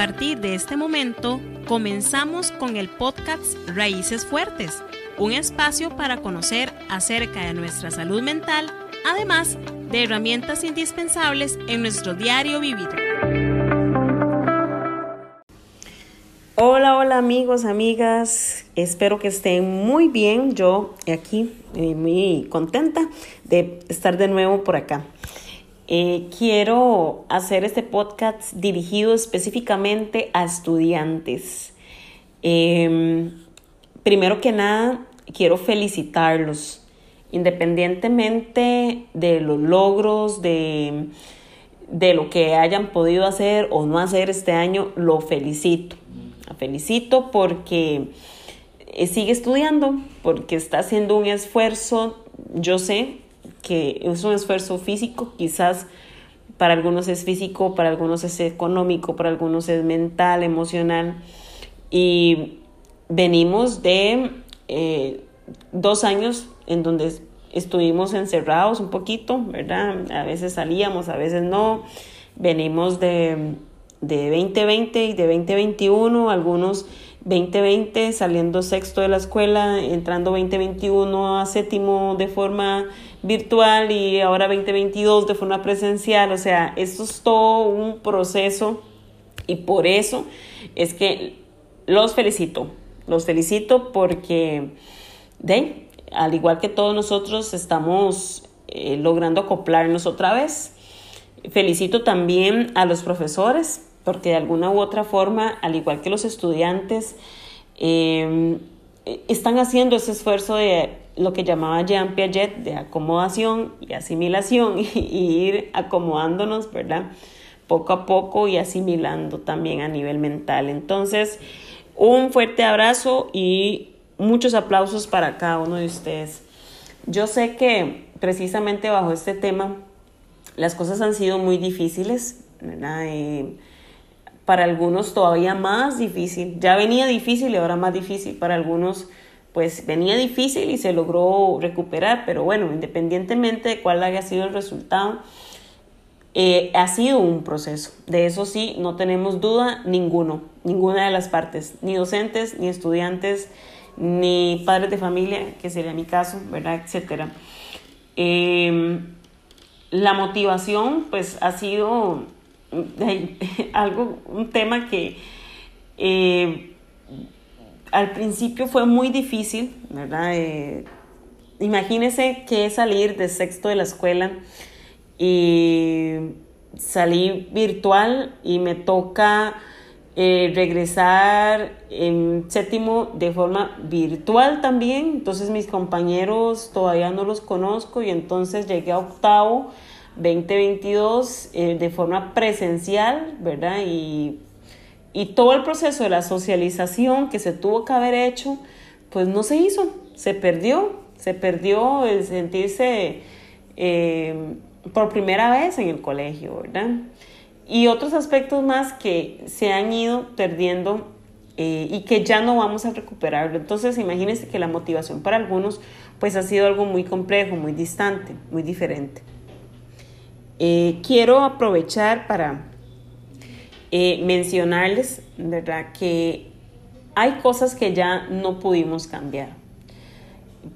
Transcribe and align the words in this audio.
partir 0.00 0.40
de 0.40 0.54
este 0.54 0.78
momento, 0.78 1.42
comenzamos 1.68 2.52
con 2.52 2.78
el 2.78 2.88
podcast 2.88 3.44
Raíces 3.66 4.24
Fuertes, 4.24 4.82
un 5.18 5.32
espacio 5.32 5.94
para 5.94 6.22
conocer 6.22 6.72
acerca 6.88 7.44
de 7.44 7.52
nuestra 7.52 7.90
salud 7.90 8.22
mental, 8.22 8.72
además 9.06 9.58
de 9.90 10.04
herramientas 10.04 10.64
indispensables 10.64 11.58
en 11.68 11.82
nuestro 11.82 12.14
diario 12.14 12.60
vivir. 12.60 12.88
Hola, 16.54 16.96
hola 16.96 17.18
amigos, 17.18 17.66
amigas, 17.66 18.64
espero 18.76 19.18
que 19.18 19.28
estén 19.28 19.70
muy 19.84 20.08
bien. 20.08 20.54
Yo 20.54 20.94
aquí 21.12 21.52
eh, 21.74 21.94
muy 21.94 22.46
contenta 22.48 23.06
de 23.44 23.80
estar 23.90 24.16
de 24.16 24.28
nuevo 24.28 24.64
por 24.64 24.76
acá. 24.76 25.04
Eh, 25.92 26.28
quiero 26.38 27.24
hacer 27.28 27.64
este 27.64 27.82
podcast 27.82 28.52
dirigido 28.52 29.12
específicamente 29.12 30.30
a 30.32 30.44
estudiantes. 30.44 31.72
Em, 32.42 33.32
primero 34.04 34.40
que 34.40 34.52
nada, 34.52 35.04
quiero 35.34 35.56
felicitarlos, 35.56 36.86
independientemente 37.32 39.06
de 39.14 39.40
los 39.40 39.58
logros, 39.58 40.42
de, 40.42 41.06
de 41.88 42.14
lo 42.14 42.30
que 42.30 42.54
hayan 42.54 42.92
podido 42.92 43.26
hacer 43.26 43.66
o 43.72 43.84
no 43.84 43.98
hacer 43.98 44.30
este 44.30 44.52
año, 44.52 44.92
lo 44.94 45.20
felicito. 45.20 45.96
Lo 46.48 46.54
felicito 46.54 47.32
porque 47.32 48.10
eh, 48.86 49.08
sigue 49.08 49.32
estudiando, 49.32 49.96
porque 50.22 50.54
está 50.54 50.78
haciendo 50.78 51.16
un 51.16 51.26
esfuerzo, 51.26 52.24
yo 52.54 52.78
sé, 52.78 53.16
que 53.62 54.00
es 54.02 54.24
un 54.24 54.32
esfuerzo 54.32 54.78
físico, 54.78 55.34
quizás 55.36 55.86
para 56.56 56.74
algunos 56.74 57.08
es 57.08 57.24
físico, 57.24 57.74
para 57.74 57.88
algunos 57.88 58.22
es 58.24 58.38
económico, 58.40 59.16
para 59.16 59.30
algunos 59.30 59.68
es 59.68 59.84
mental, 59.84 60.42
emocional. 60.42 61.22
Y 61.90 62.58
venimos 63.08 63.82
de 63.82 64.30
eh, 64.68 65.24
dos 65.72 66.04
años 66.04 66.48
en 66.66 66.82
donde 66.82 67.12
estuvimos 67.52 68.14
encerrados 68.14 68.80
un 68.80 68.90
poquito, 68.90 69.42
¿verdad? 69.42 70.10
A 70.12 70.24
veces 70.24 70.52
salíamos, 70.54 71.08
a 71.08 71.16
veces 71.16 71.42
no. 71.42 71.84
Venimos 72.36 73.00
de, 73.00 73.54
de 74.00 74.30
2020 74.30 75.04
y 75.06 75.12
de 75.14 75.26
2021, 75.26 76.30
algunos 76.30 76.86
2020 77.24 78.12
saliendo 78.12 78.62
sexto 78.62 79.02
de 79.02 79.08
la 79.08 79.18
escuela, 79.18 79.78
entrando 79.82 80.30
2021 80.30 81.40
a 81.40 81.46
séptimo 81.46 82.16
de 82.16 82.28
forma 82.28 82.88
virtual 83.22 83.92
y 83.92 84.20
ahora 84.20 84.48
2022 84.48 85.26
de 85.26 85.34
forma 85.34 85.62
presencial. 85.62 86.32
O 86.32 86.38
sea, 86.38 86.72
esto 86.76 87.04
es 87.04 87.20
todo 87.22 87.68
un 87.68 87.98
proceso 87.98 88.82
y 89.46 89.56
por 89.56 89.86
eso 89.86 90.24
es 90.74 90.94
que 90.94 91.36
los 91.86 92.14
felicito. 92.14 92.68
Los 93.06 93.26
felicito 93.26 93.92
porque, 93.92 94.70
de, 95.40 95.88
al 96.12 96.34
igual 96.34 96.58
que 96.58 96.68
todos 96.68 96.94
nosotros, 96.94 97.52
estamos 97.52 98.44
eh, 98.68 98.96
logrando 98.96 99.42
acoplarnos 99.42 100.06
otra 100.06 100.32
vez. 100.32 100.74
Felicito 101.50 102.02
también 102.02 102.70
a 102.76 102.84
los 102.84 103.02
profesores 103.02 103.89
porque 104.04 104.30
de 104.30 104.36
alguna 104.36 104.70
u 104.70 104.80
otra 104.80 105.04
forma, 105.04 105.48
al 105.62 105.74
igual 105.76 106.00
que 106.00 106.10
los 106.10 106.24
estudiantes, 106.24 107.16
eh, 107.76 108.58
están 109.28 109.58
haciendo 109.58 109.96
ese 109.96 110.12
esfuerzo 110.12 110.56
de 110.56 110.90
lo 111.16 111.32
que 111.32 111.44
llamaba 111.44 111.82
Jean 111.82 112.14
Piaget 112.14 112.58
de 112.58 112.74
acomodación 112.74 113.72
y 113.80 113.92
asimilación 113.92 114.78
y, 114.78 114.84
ir 114.94 115.70
acomodándonos, 115.72 116.72
¿verdad? 116.72 117.12
Poco 117.66 117.92
a 117.92 118.06
poco 118.06 118.48
y 118.48 118.56
asimilando 118.56 119.38
también 119.38 119.80
a 119.80 119.88
nivel 119.88 120.18
mental. 120.18 120.68
Entonces, 120.68 121.38
un 121.96 122.32
fuerte 122.32 122.64
abrazo 122.64 123.30
y 123.32 123.90
muchos 124.18 124.54
aplausos 124.54 125.06
para 125.06 125.38
cada 125.38 125.58
uno 125.58 125.76
de 125.76 125.86
ustedes. 125.86 126.42
Yo 127.06 127.26
sé 127.26 127.56
que 127.56 128.06
precisamente 128.18 128.90
bajo 128.90 129.12
este 129.12 129.34
tema 129.34 129.76
las 130.56 130.74
cosas 130.74 131.00
han 131.00 131.14
sido 131.14 131.38
muy 131.38 131.58
difíciles, 131.58 132.44
¿verdad? 132.60 133.06
Eh, 133.06 133.56
para 134.50 134.64
algunos 134.64 135.14
todavía 135.14 135.54
más 135.54 135.98
difícil. 135.98 136.58
Ya 136.58 136.74
venía 136.74 137.06
difícil 137.06 137.52
y 137.52 137.56
ahora 137.56 137.76
más 137.76 137.92
difícil. 137.92 138.34
Para 138.34 138.56
algunos 138.56 139.06
pues 139.52 139.86
venía 139.86 140.16
difícil 140.16 140.72
y 140.72 140.76
se 140.76 140.92
logró 140.92 141.58
recuperar, 141.60 142.24
pero 142.26 142.42
bueno, 142.42 142.66
independientemente 142.72 143.68
de 143.68 143.80
cuál 143.80 144.02
haya 144.02 144.22
sido 144.22 144.42
el 144.42 144.52
resultado, 144.52 145.20
eh, 146.34 146.72
ha 146.74 146.88
sido 146.88 147.20
un 147.20 147.44
proceso. 147.44 147.92
De 148.08 148.26
eso 148.26 148.44
sí, 148.44 148.74
no 148.80 148.96
tenemos 148.96 149.40
duda 149.40 149.84
ninguno, 149.84 150.42
ninguna 150.64 151.04
de 151.04 151.12
las 151.12 151.28
partes, 151.28 151.76
ni 151.80 151.94
docentes, 151.94 152.58
ni 152.58 152.66
estudiantes, 152.66 153.50
ni 153.96 154.64
padres 154.66 154.90
de 154.90 154.98
familia, 154.98 155.54
que 155.62 155.70
sería 155.70 155.92
mi 155.92 156.06
caso, 156.06 156.40
¿verdad? 156.50 156.82
Etcétera. 156.84 157.30
Em, 158.16 159.14
la 159.92 160.12
motivación, 160.12 161.06
pues, 161.08 161.38
ha 161.40 161.52
sido 161.52 162.24
algo, 163.72 164.18
un 164.26 164.50
tema 164.50 164.88
que 164.88 165.16
eh, 165.98 166.72
al 167.90 168.12
principio 168.12 168.66
fue 168.66 168.86
muy 168.86 169.10
difícil, 169.10 169.74
¿verdad? 169.90 170.34
Eh, 170.34 170.84
imagínese 171.58 172.44
que 172.48 172.70
salir 172.70 173.16
de 173.16 173.28
sexto 173.28 173.68
de 173.68 173.76
la 173.76 173.82
escuela 173.82 174.32
y 175.18 176.14
salí 176.78 177.48
virtual 177.52 178.34
y 178.42 178.58
me 178.58 178.74
toca 178.74 179.56
eh, 180.16 180.52
regresar 180.54 181.72
en 181.90 182.46
séptimo 182.48 183.10
de 183.14 183.32
forma 183.32 183.76
virtual 183.82 184.60
también. 184.60 185.06
Entonces 185.06 185.50
mis 185.50 185.66
compañeros 185.66 186.70
todavía 186.72 187.10
no 187.10 187.24
los 187.24 187.40
conozco 187.40 188.02
y 188.02 188.10
entonces 188.10 188.66
llegué 188.66 188.92
a 188.92 188.98
octavo 188.98 189.72
2022 190.22 191.50
eh, 191.52 191.76
de 191.78 191.90
forma 191.90 192.34
presencial, 192.34 193.36
¿verdad? 193.40 193.78
Y, 193.86 194.38
y 195.12 195.26
todo 195.34 195.54
el 195.54 195.62
proceso 195.62 196.04
de 196.04 196.10
la 196.10 196.22
socialización 196.22 197.30
que 197.30 197.38
se 197.38 197.52
tuvo 197.52 197.84
que 197.84 197.92
haber 197.92 198.14
hecho, 198.14 198.58
pues 199.10 199.26
no 199.26 199.42
se 199.42 199.56
hizo, 199.56 199.94
se 200.14 200.34
perdió, 200.34 201.00
se 201.16 201.34
perdió 201.34 202.06
el 202.06 202.24
sentirse 202.24 203.22
eh, 203.76 204.54
por 204.92 205.08
primera 205.08 205.50
vez 205.50 205.78
en 205.78 205.88
el 205.88 206.00
colegio, 206.00 206.60
¿verdad? 206.62 206.88
Y 207.66 207.86
otros 207.86 208.12
aspectos 208.14 208.62
más 208.62 208.92
que 208.92 209.42
se 209.46 209.72
han 209.72 209.92
ido 209.92 210.34
perdiendo 210.36 211.08
eh, 211.56 211.88
y 211.90 212.02
que 212.02 212.24
ya 212.24 212.40
no 212.40 212.56
vamos 212.56 212.84
a 212.84 212.90
recuperar. 212.90 213.54
Entonces, 213.54 213.98
imagínense 213.98 214.48
que 214.48 214.58
la 214.58 214.68
motivación 214.68 215.22
para 215.22 215.36
algunos 215.36 215.80
pues 216.18 216.36
ha 216.36 216.42
sido 216.42 216.66
algo 216.66 216.84
muy 216.84 217.04
complejo, 217.04 217.56
muy 217.56 217.72
distante, 217.72 218.34
muy 218.50 218.62
diferente. 218.62 219.22
Eh, 220.62 221.00
quiero 221.02 221.40
aprovechar 221.40 222.26
para 222.26 222.66
eh, 223.90 224.22
mencionarles, 224.26 225.22
¿verdad?, 225.38 225.86
que 225.98 226.52
hay 227.14 227.38
cosas 227.42 227.74
que 227.74 227.94
ya 227.94 228.26
no 228.28 228.58
pudimos 228.58 229.06
cambiar, 229.06 229.54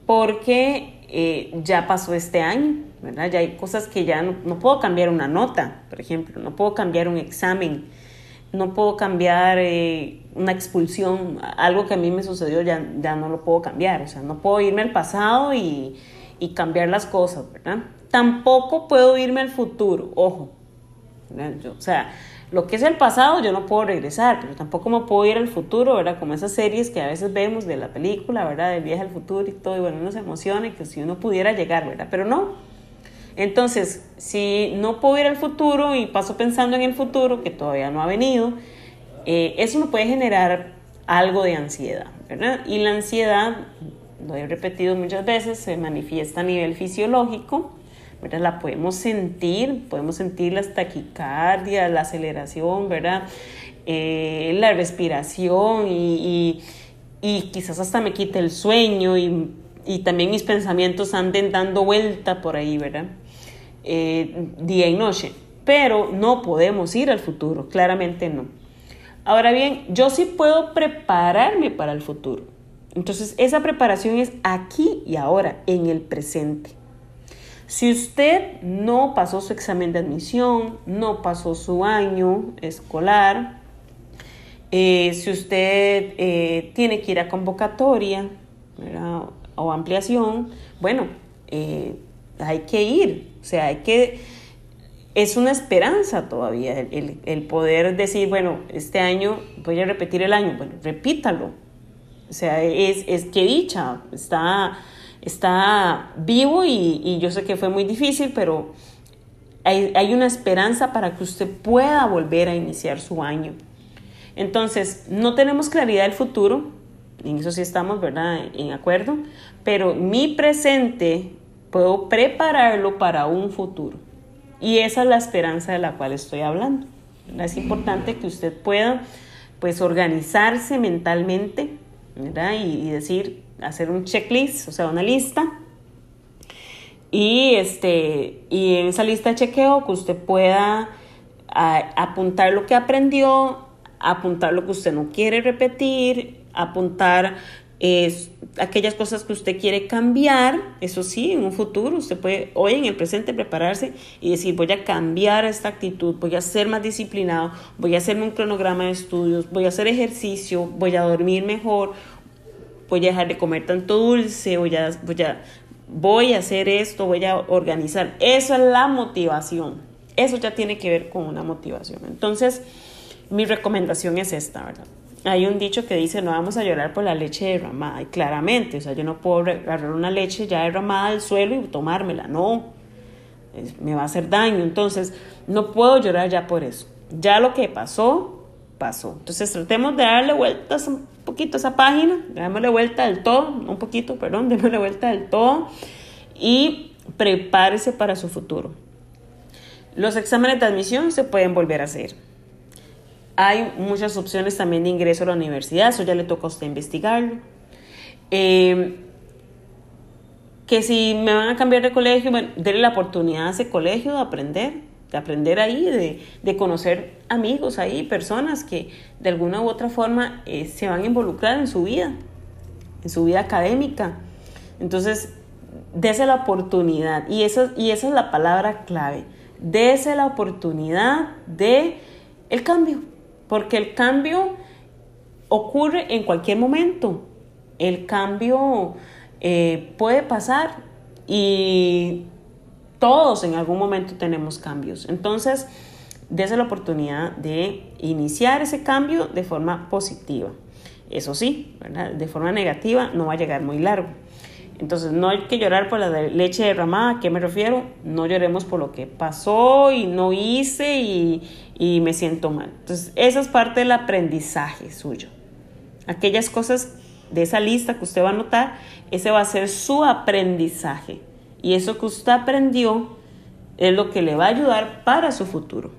porque 0.06 1.00
eh, 1.10 1.54
ya 1.62 1.86
pasó 1.86 2.14
este 2.14 2.40
año, 2.40 2.76
¿verdad? 3.02 3.30
Ya 3.30 3.40
hay 3.40 3.56
cosas 3.56 3.86
que 3.86 4.06
ya 4.06 4.22
no, 4.22 4.58
puedo 4.58 4.80
cambiar 4.80 5.10
una 5.10 5.28
nota, 5.28 5.82
por 5.90 6.00
ejemplo, 6.00 6.40
no 6.42 6.56
puedo 6.56 6.72
cambiar 6.72 7.06
un 7.06 7.18
examen, 7.18 7.84
no 8.54 8.72
puedo 8.72 8.96
cambiar 8.96 9.58
una 10.34 10.52
expulsión, 10.52 11.40
algo 11.58 11.86
que 11.86 11.92
a 11.92 11.98
mí 11.98 12.10
me 12.10 12.22
sucedió 12.22 12.62
ya, 12.62 12.82
ya 13.02 13.16
no 13.16 13.28
lo 13.28 13.44
puedo 13.44 13.60
cambiar, 13.60 14.00
o 14.00 14.08
sea, 14.08 14.22
no 14.22 14.38
puedo 14.38 14.62
irme 14.62 14.80
al 14.80 14.92
pasado 14.92 15.52
y, 15.52 15.96
y 16.38 16.54
cambiar 16.54 16.88
las 16.88 17.04
cosas, 17.04 17.52
¿verdad? 17.52 17.80
Tampoco 18.14 18.86
puedo 18.86 19.18
irme 19.18 19.40
al 19.40 19.48
futuro, 19.48 20.12
ojo. 20.14 20.52
o 21.32 21.80
sea, 21.80 22.12
lo 22.52 22.68
que 22.68 22.76
es 22.76 22.82
el 22.84 22.96
pasado 22.96 23.42
yo 23.42 23.50
no 23.50 23.66
puedo 23.66 23.86
regresar, 23.86 24.38
pero 24.40 24.54
tampoco 24.54 24.88
me 24.88 25.00
puedo 25.00 25.28
ir 25.28 25.36
al 25.36 25.48
futuro, 25.48 25.96
¿verdad? 25.96 26.20
Como 26.20 26.32
esas 26.32 26.52
series 26.52 26.90
que 26.90 27.00
a 27.00 27.08
veces 27.08 27.32
vemos 27.32 27.66
de 27.66 27.76
la 27.76 27.88
película, 27.88 28.44
¿verdad? 28.44 28.70
Del 28.70 28.84
viaje 28.84 29.02
al 29.02 29.08
futuro 29.08 29.48
y 29.48 29.50
todo, 29.50 29.78
y 29.78 29.80
bueno, 29.80 29.96
uno 30.00 30.12
se 30.12 30.20
emociona 30.20 30.68
y 30.68 30.70
que 30.70 30.84
si 30.84 31.02
uno 31.02 31.18
pudiera 31.18 31.54
llegar, 31.54 31.88
¿verdad? 31.88 32.06
Pero 32.08 32.24
no. 32.24 32.52
Entonces, 33.34 34.08
si 34.16 34.74
no 34.76 35.00
puedo 35.00 35.18
ir 35.18 35.26
al 35.26 35.34
futuro 35.34 35.96
y 35.96 36.06
paso 36.06 36.36
pensando 36.36 36.76
en 36.76 36.82
el 36.82 36.94
futuro, 36.94 37.42
que 37.42 37.50
todavía 37.50 37.90
no 37.90 38.00
ha 38.00 38.06
venido, 38.06 38.52
eh, 39.26 39.56
eso 39.58 39.80
me 39.80 39.86
puede 39.86 40.06
generar 40.06 40.74
algo 41.08 41.42
de 41.42 41.56
ansiedad, 41.56 42.06
¿verdad? 42.28 42.60
Y 42.64 42.78
la 42.78 42.92
ansiedad, 42.92 43.56
lo 44.24 44.36
he 44.36 44.46
repetido 44.46 44.94
muchas 44.94 45.24
veces, 45.24 45.58
se 45.58 45.76
manifiesta 45.76 46.42
a 46.42 46.44
nivel 46.44 46.76
fisiológico, 46.76 47.72
¿verdad? 48.24 48.40
La 48.40 48.58
podemos 48.58 48.94
sentir, 48.94 49.86
podemos 49.90 50.16
sentir 50.16 50.54
la 50.54 50.62
taquicardia, 50.62 51.88
la 51.88 52.00
aceleración, 52.00 52.88
¿verdad? 52.88 53.24
Eh, 53.84 54.56
la 54.58 54.72
respiración 54.72 55.86
y, 55.88 56.62
quizás 57.52 57.78
hasta 57.78 58.00
me 58.00 58.14
quite 58.14 58.38
el 58.38 58.50
sueño 58.50 59.18
y, 59.18 59.50
también 60.04 60.30
mis 60.30 60.42
pensamientos 60.42 61.12
anden 61.12 61.52
dando 61.52 61.84
vuelta 61.84 62.40
por 62.40 62.56
ahí, 62.56 62.78
¿verdad? 62.78 63.04
Eh, 63.84 64.48
día 64.58 64.88
y 64.88 64.96
noche. 64.96 65.32
Pero 65.66 66.10
no 66.10 66.40
podemos 66.40 66.96
ir 66.96 67.10
al 67.10 67.18
futuro, 67.18 67.68
claramente 67.68 68.30
no. 68.30 68.46
Ahora 69.26 69.52
bien, 69.52 69.84
yo 69.90 70.08
sí 70.08 70.24
puedo 70.24 70.72
prepararme 70.72 71.70
para 71.70 71.92
el 71.92 72.00
futuro. 72.00 72.44
Entonces, 72.94 73.34
esa 73.36 73.60
preparación 73.60 74.18
es 74.18 74.32
aquí 74.44 75.02
y 75.06 75.16
ahora, 75.16 75.62
en 75.66 75.86
el 75.86 76.00
presente. 76.00 76.70
Si 77.74 77.90
usted 77.90 78.62
no 78.62 79.14
pasó 79.16 79.40
su 79.40 79.52
examen 79.52 79.92
de 79.92 79.98
admisión, 79.98 80.78
no 80.86 81.22
pasó 81.22 81.56
su 81.56 81.84
año 81.84 82.54
escolar, 82.62 83.58
eh, 84.70 85.10
si 85.12 85.32
usted 85.32 86.14
eh, 86.16 86.70
tiene 86.76 87.00
que 87.00 87.10
ir 87.10 87.18
a 87.18 87.28
convocatoria 87.28 88.28
o 89.56 89.72
ampliación, 89.72 90.50
bueno, 90.80 91.08
eh, 91.48 91.96
hay 92.38 92.60
que 92.60 92.84
ir, 92.84 93.32
o 93.40 93.44
sea, 93.44 93.66
hay 93.66 93.78
que, 93.78 94.20
es 95.16 95.36
una 95.36 95.50
esperanza 95.50 96.28
todavía 96.28 96.78
el, 96.78 97.42
poder 97.48 97.96
decir, 97.96 98.28
bueno, 98.28 98.60
este 98.68 99.00
año 99.00 99.40
voy 99.64 99.80
a 99.80 99.84
repetir 99.84 100.22
el 100.22 100.32
año, 100.32 100.54
bueno, 100.56 100.74
repítalo, 100.80 101.50
o 102.30 102.32
sea, 102.32 102.62
es, 102.62 103.04
es 103.08 103.24
que 103.24 103.42
dicha, 103.42 104.02
está, 104.12 104.78
está 105.24 106.12
vivo 106.16 106.64
y, 106.64 107.18
yo 107.20 107.30
sé 107.30 107.44
que 107.44 107.56
fue 107.56 107.68
muy 107.68 107.84
difícil, 107.84 108.32
pero 108.34 108.72
hay, 109.64 109.92
hay 109.94 110.12
una 110.14 110.26
esperanza 110.26 110.92
para 110.92 111.16
que 111.16 111.24
usted 111.24 111.48
pueda 111.48 112.06
volver 112.06 112.48
a 112.48 112.54
iniciar 112.54 113.00
su 113.00 113.22
año. 113.22 113.52
Entonces, 114.36 115.06
no 115.08 115.34
tenemos 115.34 115.68
claridad 115.68 116.02
del 116.02 116.12
futuro, 116.12 116.70
en 117.24 117.38
eso 117.38 117.50
sí 117.50 117.60
estamos, 117.60 118.00
¿verdad?, 118.00 118.40
en 118.54 118.72
acuerdo, 118.72 119.16
pero 119.62 119.94
mi 119.94 120.28
presente 120.34 121.30
puedo 121.70 122.08
prepararlo 122.08 122.98
para 122.98 123.26
un 123.26 123.50
futuro. 123.50 123.98
Y 124.60 124.78
esa 124.78 125.02
es 125.02 125.08
la 125.08 125.16
esperanza 125.16 125.72
de 125.72 125.78
la 125.78 125.92
cual 125.92 126.12
estoy 126.12 126.40
hablando. 126.40 126.86
Es 127.38 127.56
importante 127.56 128.16
que 128.16 128.26
usted 128.26 128.52
pueda, 128.52 129.02
pues, 129.60 129.80
organizarse 129.80 130.78
mentalmente, 130.78 131.70
¿verdad? 132.16 132.52
Y, 132.64 132.90
decir, 132.90 133.43
hacer 133.64 133.90
un 133.90 134.04
checklist, 134.04 134.68
o 134.68 134.72
sea, 134.72 134.88
una 134.88 135.02
lista. 135.02 135.60
Y, 137.10 137.54
este, 137.54 138.44
y 138.50 138.76
en 138.76 138.88
esa 138.88 139.04
lista 139.04 139.30
de 139.30 139.36
chequeo 139.36 139.84
que 139.86 139.92
usted 139.92 140.16
pueda 140.16 140.90
apuntar 141.46 142.52
lo 142.52 142.66
que 142.66 142.74
aprendió, 142.74 143.68
apuntar 144.00 144.52
lo 144.52 144.64
que 144.64 144.72
usted 144.72 144.92
no 144.92 145.10
quiere 145.10 145.40
repetir, 145.40 146.44
apuntar 146.52 147.36
es 147.80 148.30
aquellas 148.58 148.94
cosas 148.94 149.24
que 149.24 149.32
usted 149.32 149.60
quiere 149.60 149.86
cambiar, 149.86 150.58
eso 150.80 151.02
sí, 151.02 151.32
en 151.32 151.44
un 151.44 151.52
futuro, 151.52 151.96
usted 151.96 152.18
puede 152.18 152.50
hoy 152.54 152.74
en 152.74 152.84
el 152.84 152.96
presente 152.96 153.34
prepararse 153.34 153.92
y 154.20 154.30
decir, 154.30 154.54
voy 154.54 154.70
a 154.72 154.84
cambiar 154.84 155.44
esta 155.44 155.68
actitud, 155.68 156.14
voy 156.14 156.34
a 156.34 156.40
ser 156.40 156.68
más 156.68 156.82
disciplinado, 156.82 157.52
voy 157.76 157.94
a 157.94 157.98
hacerme 157.98 158.22
un 158.22 158.30
cronograma 158.30 158.84
de 158.84 158.90
estudios, 158.92 159.50
voy 159.50 159.64
a 159.64 159.68
hacer 159.68 159.86
ejercicio, 159.86 160.64
voy 160.64 160.94
a 160.96 161.02
dormir 161.02 161.44
mejor, 161.44 161.92
voy 162.88 163.06
a 163.06 163.10
dejar 163.10 163.28
de 163.28 163.38
comer 163.38 163.66
tanto 163.66 163.96
dulce, 163.98 164.56
voy 164.56 164.74
a, 164.76 164.90
voy 165.02 165.22
a, 165.22 165.42
voy 165.88 166.34
a 166.34 166.38
hacer 166.38 166.68
esto, 166.68 167.06
voy 167.06 167.24
a 167.24 167.36
organizar. 167.36 168.14
Eso 168.20 168.54
es 168.54 168.60
la 168.60 168.88
motivación. 168.88 169.82
Eso 170.16 170.36
ya 170.36 170.54
tiene 170.54 170.78
que 170.78 170.90
ver 170.90 171.10
con 171.10 171.26
una 171.26 171.42
motivación. 171.42 172.02
Entonces, 172.06 172.62
mi 173.30 173.44
recomendación 173.44 174.18
es 174.18 174.32
esta, 174.32 174.64
¿verdad? 174.64 174.86
Hay 175.24 175.46
un 175.46 175.58
dicho 175.58 175.86
que 175.86 175.96
dice, 175.96 176.20
no 176.20 176.32
vamos 176.32 176.56
a 176.58 176.64
llorar 176.64 176.92
por 176.92 177.02
la 177.02 177.14
leche 177.14 177.46
derramada. 177.46 178.02
Y 178.02 178.06
claramente, 178.06 178.76
o 178.76 178.80
sea, 178.80 178.92
yo 178.92 179.04
no 179.04 179.18
puedo 179.18 179.38
agarrar 179.38 179.90
una 179.92 180.10
leche 180.10 180.46
ya 180.46 180.64
derramada 180.64 181.10
del 181.10 181.20
suelo 181.20 181.54
y 181.54 181.60
tomármela, 181.60 182.26
no. 182.26 182.74
me 183.80 183.94
va 183.94 184.02
a 184.02 184.04
hacer 184.04 184.28
daño. 184.28 184.62
Entonces, 184.62 185.14
no 185.46 185.72
puedo 185.72 185.98
llorar 185.98 186.28
ya 186.28 186.46
por 186.46 186.62
eso. 186.62 186.88
Ya 187.18 187.40
lo 187.40 187.54
que 187.54 187.68
pasó, 187.68 188.33
pasó. 188.84 189.16
Entonces, 189.18 189.50
tratemos 189.50 189.96
de 189.96 190.02
darle 190.02 190.34
vueltas 190.34 190.86
un 190.88 191.06
poquito 191.24 191.56
a 191.56 191.58
esa 191.58 191.74
página, 191.74 192.22
démosle 192.34 192.68
vuelta 192.68 193.06
del 193.06 193.22
todo, 193.22 193.48
un 193.48 193.78
poquito, 193.78 194.16
perdón, 194.16 194.48
démosle 194.50 194.76
vuelta 194.76 195.08
del 195.08 195.30
todo 195.30 195.68
y 196.34 196.92
prepárese 197.16 197.92
para 197.92 198.14
su 198.14 198.28
futuro. 198.28 198.74
Los 199.96 200.16
exámenes 200.16 200.60
de 200.60 200.66
admisión 200.66 201.12
se 201.12 201.24
pueden 201.24 201.54
volver 201.54 201.80
a 201.80 201.84
hacer 201.84 202.14
hay 203.36 203.72
muchas 203.78 204.16
opciones 204.16 204.56
también 204.56 204.84
de 204.84 204.90
ingreso 204.90 205.24
a 205.24 205.26
la 205.28 205.32
universidad, 205.32 205.88
eso 205.88 206.02
ya 206.04 206.14
le 206.14 206.24
toca 206.24 206.44
a 206.44 206.46
usted 206.48 206.66
investigarlo. 206.66 207.38
Eh, 208.30 208.96
que 210.66 210.82
si 210.82 211.14
me 211.14 211.34
van 211.34 211.48
a 211.48 211.56
cambiar 211.56 211.82
de 211.82 211.92
colegio, 211.92 212.30
bueno, 212.30 212.48
denle 212.56 212.80
la 212.80 212.90
oportunidad 212.90 213.48
a 213.48 213.50
ese 213.50 213.68
colegio 213.68 214.12
de 214.12 214.20
aprender, 214.20 214.74
de 215.14 215.18
aprender 215.18 215.60
ahí, 215.60 215.84
de, 215.84 216.20
de 216.42 216.56
conocer 216.56 217.20
amigos 217.28 217.78
ahí, 217.78 218.02
personas 218.02 218.64
que 218.64 218.90
de 219.20 219.28
alguna 219.28 219.60
u 219.60 219.68
otra 219.68 219.88
forma 219.88 220.42
eh, 220.44 220.66
se 220.66 220.88
van 220.88 221.02
a 221.02 221.06
involucrar 221.06 221.58
en 221.58 221.68
su 221.68 221.84
vida, 221.84 222.12
en 223.04 223.08
su 223.08 223.24
vida 223.24 223.38
académica. 223.38 224.18
Entonces, 224.80 225.32
dése 225.94 226.26
la 226.26 226.34
oportunidad, 226.34 227.28
y, 227.28 227.44
eso, 227.44 227.70
y 227.76 227.92
esa 227.92 228.08
es 228.08 228.12
la 228.12 228.32
palabra 228.32 228.84
clave, 228.86 229.24
dése 229.60 230.16
la 230.16 230.26
oportunidad 230.26 231.36
de 231.46 231.98
el 232.50 232.64
cambio 232.64 233.14
porque 233.48 233.76
el 233.76 233.94
cambio 233.94 234.56
ocurre 235.48 236.14
en 236.14 236.24
cualquier 236.24 236.58
momento. 236.58 237.22
El 237.78 238.06
cambio 238.06 238.94
eh, 239.40 239.94
puede 239.98 240.22
pasar 240.22 240.82
y 241.26 242.24
todos 243.04 243.44
en 243.44 243.54
algún 243.54 243.78
momento 243.78 244.14
tenemos 244.14 244.58
cambios. 244.58 245.06
Entonces, 245.10 245.68
dése 246.30 246.56
la 246.56 246.62
oportunidad 246.62 247.32
de 247.32 247.92
iniciar 247.98 248.62
ese 248.62 248.82
cambio 248.82 249.26
de 249.26 249.44
forma 249.44 249.90
positiva. 249.90 250.48
Eso 251.10 251.34
sí, 251.34 251.76
de 252.16 252.28
forma 252.28 252.50
negativa 252.50 253.10
no 253.12 253.26
va 253.26 253.34
a 253.34 253.36
llegar 253.36 253.60
muy 253.60 253.78
largo. 253.78 254.08
Entonces, 254.78 255.12
no 255.12 255.28
hay 255.28 255.42
que 255.48 255.58
llorar 255.58 255.90
por 255.90 256.00
la 256.00 256.08
leche 256.08 256.64
derramada. 256.64 257.18
¿A 257.18 257.20
qué 257.20 257.28
me 257.28 257.40
refiero? 257.40 257.82
No 258.04 258.24
lloremos 258.24 258.64
por 258.64 258.80
lo 258.80 258.90
que 258.90 259.06
pasó 259.06 259.92
y 259.92 260.06
no 260.06 260.32
hice 260.32 261.02
y, 261.02 261.42
y 261.78 262.00
me 262.00 262.14
siento 262.14 262.48
mal. 262.48 262.72
Entonces, 262.80 263.12
esa 263.16 263.38
es 263.38 263.48
parte 263.48 263.80
del 263.80 263.92
aprendizaje 263.92 264.90
suyo. 264.90 265.28
Aquellas 266.06 266.48
cosas 266.48 266.94
de 267.30 267.42
esa 267.42 267.60
lista 267.60 267.98
que 267.98 268.04
usted 268.04 268.22
va 268.22 268.30
a 268.30 268.32
anotar, 268.32 268.78
ese 269.10 269.30
va 269.30 269.42
a 269.42 269.44
ser 269.44 269.68
su 269.68 270.04
aprendizaje. 270.04 271.20
Y 271.64 271.72
eso 271.72 271.96
que 271.96 272.04
usted 272.04 272.30
aprendió 272.30 273.16
es 273.78 273.94
lo 273.94 274.10
que 274.10 274.20
le 274.20 274.36
va 274.36 274.44
a 274.44 274.48
ayudar 274.48 275.02
para 275.02 275.32
su 275.32 275.46
futuro. 275.46 275.92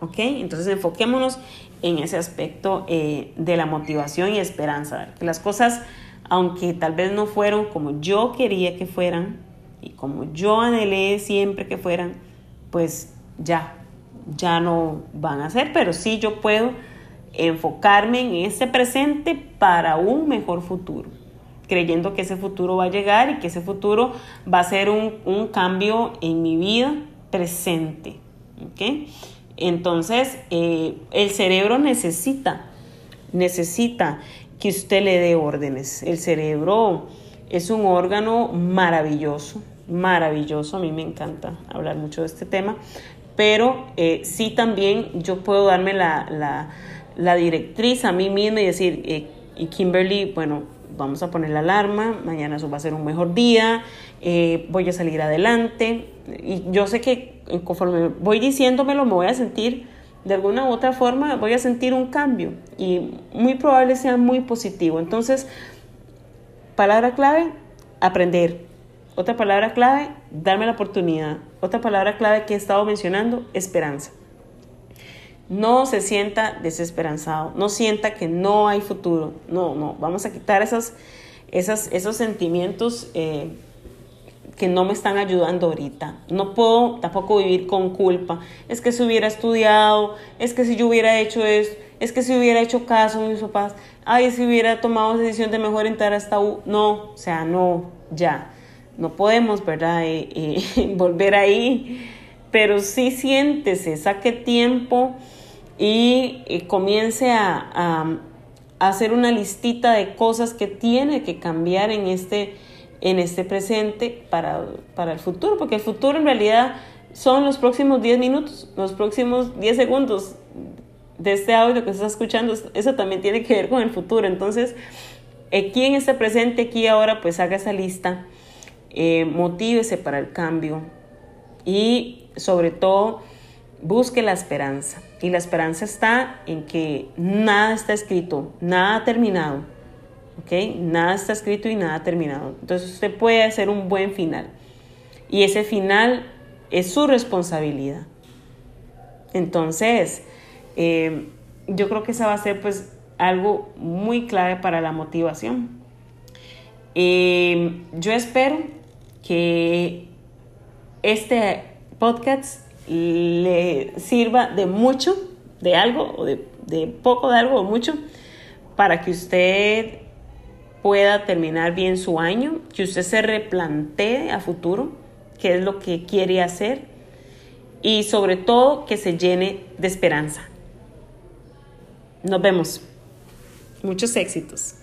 ¿Ok? 0.00 0.14
Entonces 0.20 0.66
enfoquémonos 0.68 1.38
en 1.82 1.98
ese 1.98 2.16
aspecto 2.16 2.86
eh, 2.88 3.34
de 3.36 3.58
la 3.58 3.66
motivación 3.66 4.32
y 4.32 4.38
esperanza. 4.38 5.08
Que 5.18 5.26
las 5.26 5.38
cosas, 5.38 5.82
aunque 6.30 6.72
tal 6.72 6.94
vez 6.94 7.12
no 7.12 7.26
fueron 7.26 7.66
como 7.66 8.00
yo 8.00 8.32
quería 8.32 8.78
que 8.78 8.86
fueran 8.86 9.36
y 9.82 9.90
como 9.90 10.32
yo 10.32 10.62
anhelé 10.62 11.18
siempre 11.18 11.66
que 11.66 11.76
fueran, 11.76 12.14
pues 12.70 13.14
ya, 13.36 13.74
ya 14.34 14.60
no 14.60 15.02
van 15.12 15.42
a 15.42 15.50
ser, 15.50 15.74
pero 15.74 15.92
sí 15.92 16.20
yo 16.20 16.40
puedo 16.40 16.70
enfocarme 17.34 18.20
en 18.20 18.46
ese 18.46 18.66
presente 18.66 19.34
para 19.58 19.96
un 19.96 20.26
mejor 20.26 20.62
futuro, 20.62 21.10
creyendo 21.68 22.14
que 22.14 22.22
ese 22.22 22.36
futuro 22.36 22.76
va 22.76 22.84
a 22.84 22.90
llegar 22.90 23.30
y 23.30 23.38
que 23.38 23.48
ese 23.48 23.60
futuro 23.60 24.12
va 24.52 24.60
a 24.60 24.64
ser 24.64 24.88
un, 24.90 25.48
cambio 25.48 26.12
en 26.20 26.42
mi 26.42 26.56
vida 26.56 26.94
presente. 27.30 28.16
Entonces, 29.56 30.38
eh, 30.50 30.94
el 31.10 31.30
cerebro 31.30 31.78
necesita, 31.78 32.66
necesita 33.32 34.20
que 34.58 34.68
usted 34.70 35.02
le 35.02 35.18
dé 35.18 35.34
órdenes. 35.36 36.02
El 36.02 36.18
cerebro 36.18 37.08
es 37.50 37.70
un 37.70 37.86
órgano 37.86 38.48
maravilloso, 38.48 39.62
maravilloso. 39.88 40.76
A 40.76 40.80
mí 40.80 40.92
me 40.92 41.02
encanta 41.02 41.58
hablar 41.68 41.96
mucho 41.96 42.22
de 42.22 42.26
este 42.26 42.46
tema, 42.46 42.76
pero 43.36 43.86
eh, 43.96 44.22
sí 44.24 44.50
también 44.50 45.22
yo 45.22 45.44
puedo 45.44 45.66
darme 45.66 45.92
la, 45.92 46.68
directriz 47.36 48.04
a 48.04 48.12
mí 48.12 48.30
misma 48.30 48.60
y 48.60 48.66
decir, 48.66 49.02
eh, 49.04 49.26
y 49.56 49.66
Kimberly, 49.66 50.32
bueno, 50.34 50.62
vamos 50.96 51.22
a 51.22 51.30
poner 51.30 51.50
la 51.50 51.60
alarma, 51.60 52.20
mañana 52.24 52.56
eso 52.56 52.70
va 52.70 52.76
a 52.76 52.80
ser 52.80 52.94
un 52.94 53.04
mejor 53.04 53.34
día, 53.34 53.82
eh, 54.20 54.66
voy 54.70 54.88
a 54.88 54.92
salir 54.92 55.20
adelante. 55.20 56.08
Y 56.42 56.64
yo 56.70 56.86
sé 56.86 57.00
que 57.00 57.42
conforme 57.64 58.08
voy 58.08 58.40
diciéndomelo, 58.40 59.04
me 59.04 59.12
voy 59.12 59.26
a 59.26 59.34
sentir, 59.34 59.86
de 60.24 60.34
alguna 60.34 60.64
u 60.64 60.68
otra 60.68 60.92
forma, 60.92 61.36
voy 61.36 61.52
a 61.52 61.58
sentir 61.58 61.94
un 61.94 62.08
cambio 62.08 62.52
y 62.76 63.12
muy 63.32 63.54
probable 63.54 63.96
sea 63.96 64.16
muy 64.16 64.40
positivo. 64.40 64.98
Entonces, 64.98 65.48
palabra 66.76 67.14
clave, 67.14 67.52
aprender. 68.00 68.66
Otra 69.14 69.36
palabra 69.36 69.72
clave, 69.72 70.10
darme 70.30 70.66
la 70.66 70.72
oportunidad. 70.72 71.38
Otra 71.60 71.80
palabra 71.80 72.18
clave 72.18 72.44
que 72.44 72.54
he 72.54 72.56
estado 72.56 72.84
mencionando, 72.84 73.44
esperanza. 73.52 74.12
No 75.48 75.86
se 75.86 76.02
sienta 76.02 76.58
desesperanzado, 76.62 77.52
no 77.56 77.70
sienta 77.70 78.14
que 78.14 78.28
no 78.28 78.68
hay 78.68 78.82
futuro. 78.82 79.32
No, 79.48 79.74
no, 79.74 79.96
vamos 79.98 80.26
a 80.26 80.32
quitar 80.32 80.62
esos 80.62 82.16
sentimientos 82.16 83.10
eh, 83.14 83.50
que 84.58 84.68
no 84.68 84.84
me 84.84 84.92
están 84.92 85.16
ayudando 85.16 85.68
ahorita. 85.68 86.16
No 86.28 86.52
puedo 86.52 87.00
tampoco 87.00 87.38
vivir 87.38 87.66
con 87.66 87.90
culpa. 87.90 88.40
Es 88.68 88.82
que 88.82 88.92
si 88.92 89.02
hubiera 89.02 89.26
estudiado, 89.26 90.16
es 90.38 90.52
que 90.52 90.64
si 90.64 90.76
yo 90.76 90.88
hubiera 90.88 91.18
hecho 91.18 91.44
esto, 91.44 91.80
es 92.00 92.12
que 92.12 92.22
si 92.22 92.36
hubiera 92.36 92.60
hecho 92.60 92.84
caso 92.84 93.24
a 93.24 93.28
mis 93.28 93.40
papás, 93.40 93.74
ay, 94.04 94.30
si 94.30 94.44
hubiera 94.44 94.80
tomado 94.80 95.14
la 95.14 95.22
decisión 95.22 95.50
de 95.50 95.58
mejor 95.58 95.86
entrar 95.86 96.12
a 96.12 96.16
esta 96.16 96.38
U, 96.38 96.60
no, 96.64 97.12
o 97.12 97.16
sea, 97.16 97.44
no, 97.44 97.90
ya, 98.10 98.52
no 98.98 99.16
podemos, 99.16 99.64
¿verdad? 99.64 100.04
Eh, 100.04 100.28
eh, 100.34 100.92
volver 100.96 101.34
ahí, 101.34 102.08
pero 102.50 102.80
sí 102.80 103.10
siéntese, 103.10 103.96
saque 103.96 104.32
tiempo 104.32 105.16
y, 105.78 106.64
comience 106.66 107.30
a, 107.30 108.18
hacer 108.80 109.12
una 109.12 109.32
listita 109.32 109.92
de 109.92 110.14
cosas 110.14 110.54
que 110.54 110.68
tiene 110.68 111.24
que 111.24 111.40
cambiar 111.40 111.90
en 111.90 112.06
este, 112.06 112.54
en 113.00 113.18
este 113.18 113.42
presente 113.44 114.24
para, 114.30 114.66
para 114.94 115.12
el 115.12 115.18
futuro, 115.18 115.56
porque 115.58 115.76
el 115.76 115.80
futuro 115.80 116.16
en 116.16 116.24
realidad 116.24 116.76
son 117.12 117.44
los 117.44 117.58
próximos 117.58 118.02
10 118.02 118.20
minutos, 118.20 118.70
los 118.76 118.92
próximos 118.92 119.58
10 119.58 119.76
segundos 119.76 120.36
de 121.18 121.32
este 121.32 121.54
audio 121.54 121.84
que 121.84 121.90
se 121.90 121.96
está 121.96 122.06
escuchando, 122.06 122.54
eso 122.74 122.94
también 122.94 123.20
tiene 123.20 123.42
que 123.42 123.54
ver 123.54 123.68
con 123.68 123.82
el 123.82 123.90
futuro. 123.90 124.26
Entonces, 124.26 124.76
aquí 125.52 125.84
en 125.84 125.94
este 125.94 126.14
presente, 126.14 126.62
aquí 126.62 126.86
ahora, 126.86 127.20
pues 127.20 127.40
haga 127.40 127.56
esa 127.56 127.72
lista, 127.72 128.26
eh, 128.90 129.24
motívese 129.24 129.96
para 129.96 130.18
el 130.18 130.32
cambio 130.32 130.82
y 131.64 132.28
sobre 132.36 132.70
todo 132.70 133.22
busque 133.82 134.22
la 134.22 134.32
esperanza. 134.32 135.02
Y 135.20 135.30
la 135.30 135.38
esperanza 135.38 135.84
está 135.84 136.40
en 136.46 136.64
que 136.64 137.08
nada 137.16 137.74
está 137.74 137.92
escrito, 137.92 138.52
nada 138.60 139.04
terminado. 139.04 139.62
¿Ok? 140.40 140.76
Nada 140.78 141.14
está 141.14 141.32
escrito 141.32 141.68
y 141.68 141.74
nada 141.74 142.02
terminado. 142.04 142.54
Entonces 142.60 142.92
usted 142.92 143.14
puede 143.16 143.42
hacer 143.42 143.68
un 143.68 143.88
buen 143.88 144.12
final. 144.12 144.50
Y 145.28 145.42
ese 145.42 145.64
final 145.64 146.30
es 146.70 146.92
su 146.92 147.06
responsabilidad. 147.06 148.06
Entonces, 149.32 150.22
eh, 150.76 151.28
yo 151.66 151.88
creo 151.88 152.02
que 152.02 152.12
esa 152.12 152.26
va 152.26 152.34
a 152.34 152.38
ser 152.38 152.60
pues 152.60 152.92
algo 153.18 153.72
muy 153.76 154.26
clave 154.26 154.56
para 154.56 154.80
la 154.80 154.92
motivación. 154.92 155.80
Eh, 156.94 157.82
yo 157.92 158.12
espero 158.12 158.58
que 159.22 160.08
este 161.02 161.62
podcast 161.98 162.67
le 162.88 163.98
sirva 163.98 164.48
de 164.48 164.66
mucho, 164.66 165.16
de 165.60 165.76
algo, 165.76 166.14
o 166.16 166.24
de, 166.24 166.44
de 166.66 166.86
poco 166.86 167.30
de 167.30 167.38
algo 167.38 167.60
o 167.60 167.64
mucho, 167.64 167.94
para 168.76 169.00
que 169.00 169.10
usted 169.10 169.98
pueda 170.82 171.24
terminar 171.24 171.74
bien 171.74 171.98
su 171.98 172.20
año, 172.20 172.60
que 172.74 172.84
usted 172.84 173.02
se 173.02 173.22
replantee 173.22 174.30
a 174.30 174.40
futuro 174.40 174.92
qué 175.38 175.56
es 175.56 175.64
lo 175.64 175.78
que 175.78 176.04
quiere 176.04 176.42
hacer 176.42 176.82
y 177.82 178.02
sobre 178.04 178.36
todo 178.36 178.84
que 178.84 178.96
se 178.96 179.16
llene 179.16 179.64
de 179.78 179.88
esperanza. 179.88 180.42
Nos 182.22 182.42
vemos. 182.42 182.80
Muchos 183.82 184.16
éxitos. 184.16 184.74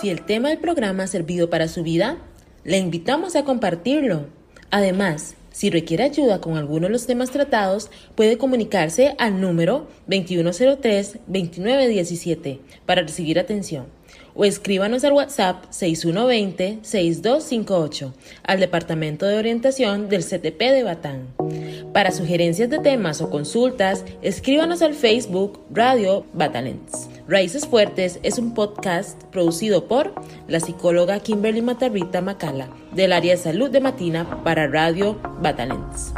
Si 0.00 0.10
el 0.10 0.22
tema 0.22 0.48
del 0.48 0.58
programa 0.58 1.04
ha 1.04 1.06
servido 1.06 1.48
para 1.50 1.68
su 1.68 1.82
vida, 1.82 2.18
le 2.64 2.78
invitamos 2.78 3.36
a 3.36 3.44
compartirlo. 3.44 4.26
Además, 4.70 5.36
si 5.52 5.68
requiere 5.70 6.02
ayuda 6.04 6.40
con 6.40 6.56
alguno 6.56 6.86
de 6.88 6.92
los 6.92 7.06
temas 7.06 7.30
tratados, 7.30 7.90
puede 8.16 8.38
comunicarse 8.38 9.14
al 9.18 9.40
número 9.40 9.86
2103-2917 10.08 12.58
para 12.86 13.02
recibir 13.02 13.38
atención 13.38 13.86
o 14.34 14.44
escríbanos 14.44 15.04
al 15.04 15.12
WhatsApp 15.12 15.64
6120-6258 15.70 18.12
al 18.42 18.58
Departamento 18.60 19.26
de 19.26 19.38
Orientación 19.38 20.08
del 20.08 20.24
CTP 20.24 20.58
de 20.58 20.82
Batán. 20.82 21.28
Para 21.92 22.10
sugerencias 22.10 22.68
de 22.68 22.80
temas 22.80 23.20
o 23.20 23.30
consultas, 23.30 24.04
escríbanos 24.22 24.82
al 24.82 24.94
Facebook 24.94 25.60
Radio 25.70 26.26
Batalents. 26.32 27.08
Raíces 27.26 27.66
Fuertes 27.66 28.20
es 28.22 28.38
un 28.38 28.52
podcast 28.52 29.22
producido 29.24 29.88
por 29.88 30.12
la 30.46 30.60
psicóloga 30.60 31.20
Kimberly 31.20 31.62
Matarrita 31.62 32.20
Macala 32.20 32.68
del 32.92 33.12
área 33.14 33.34
de 33.34 33.42
salud 33.42 33.70
de 33.70 33.80
Matina 33.80 34.44
para 34.44 34.68
Radio 34.68 35.18
Batalents. 35.40 36.12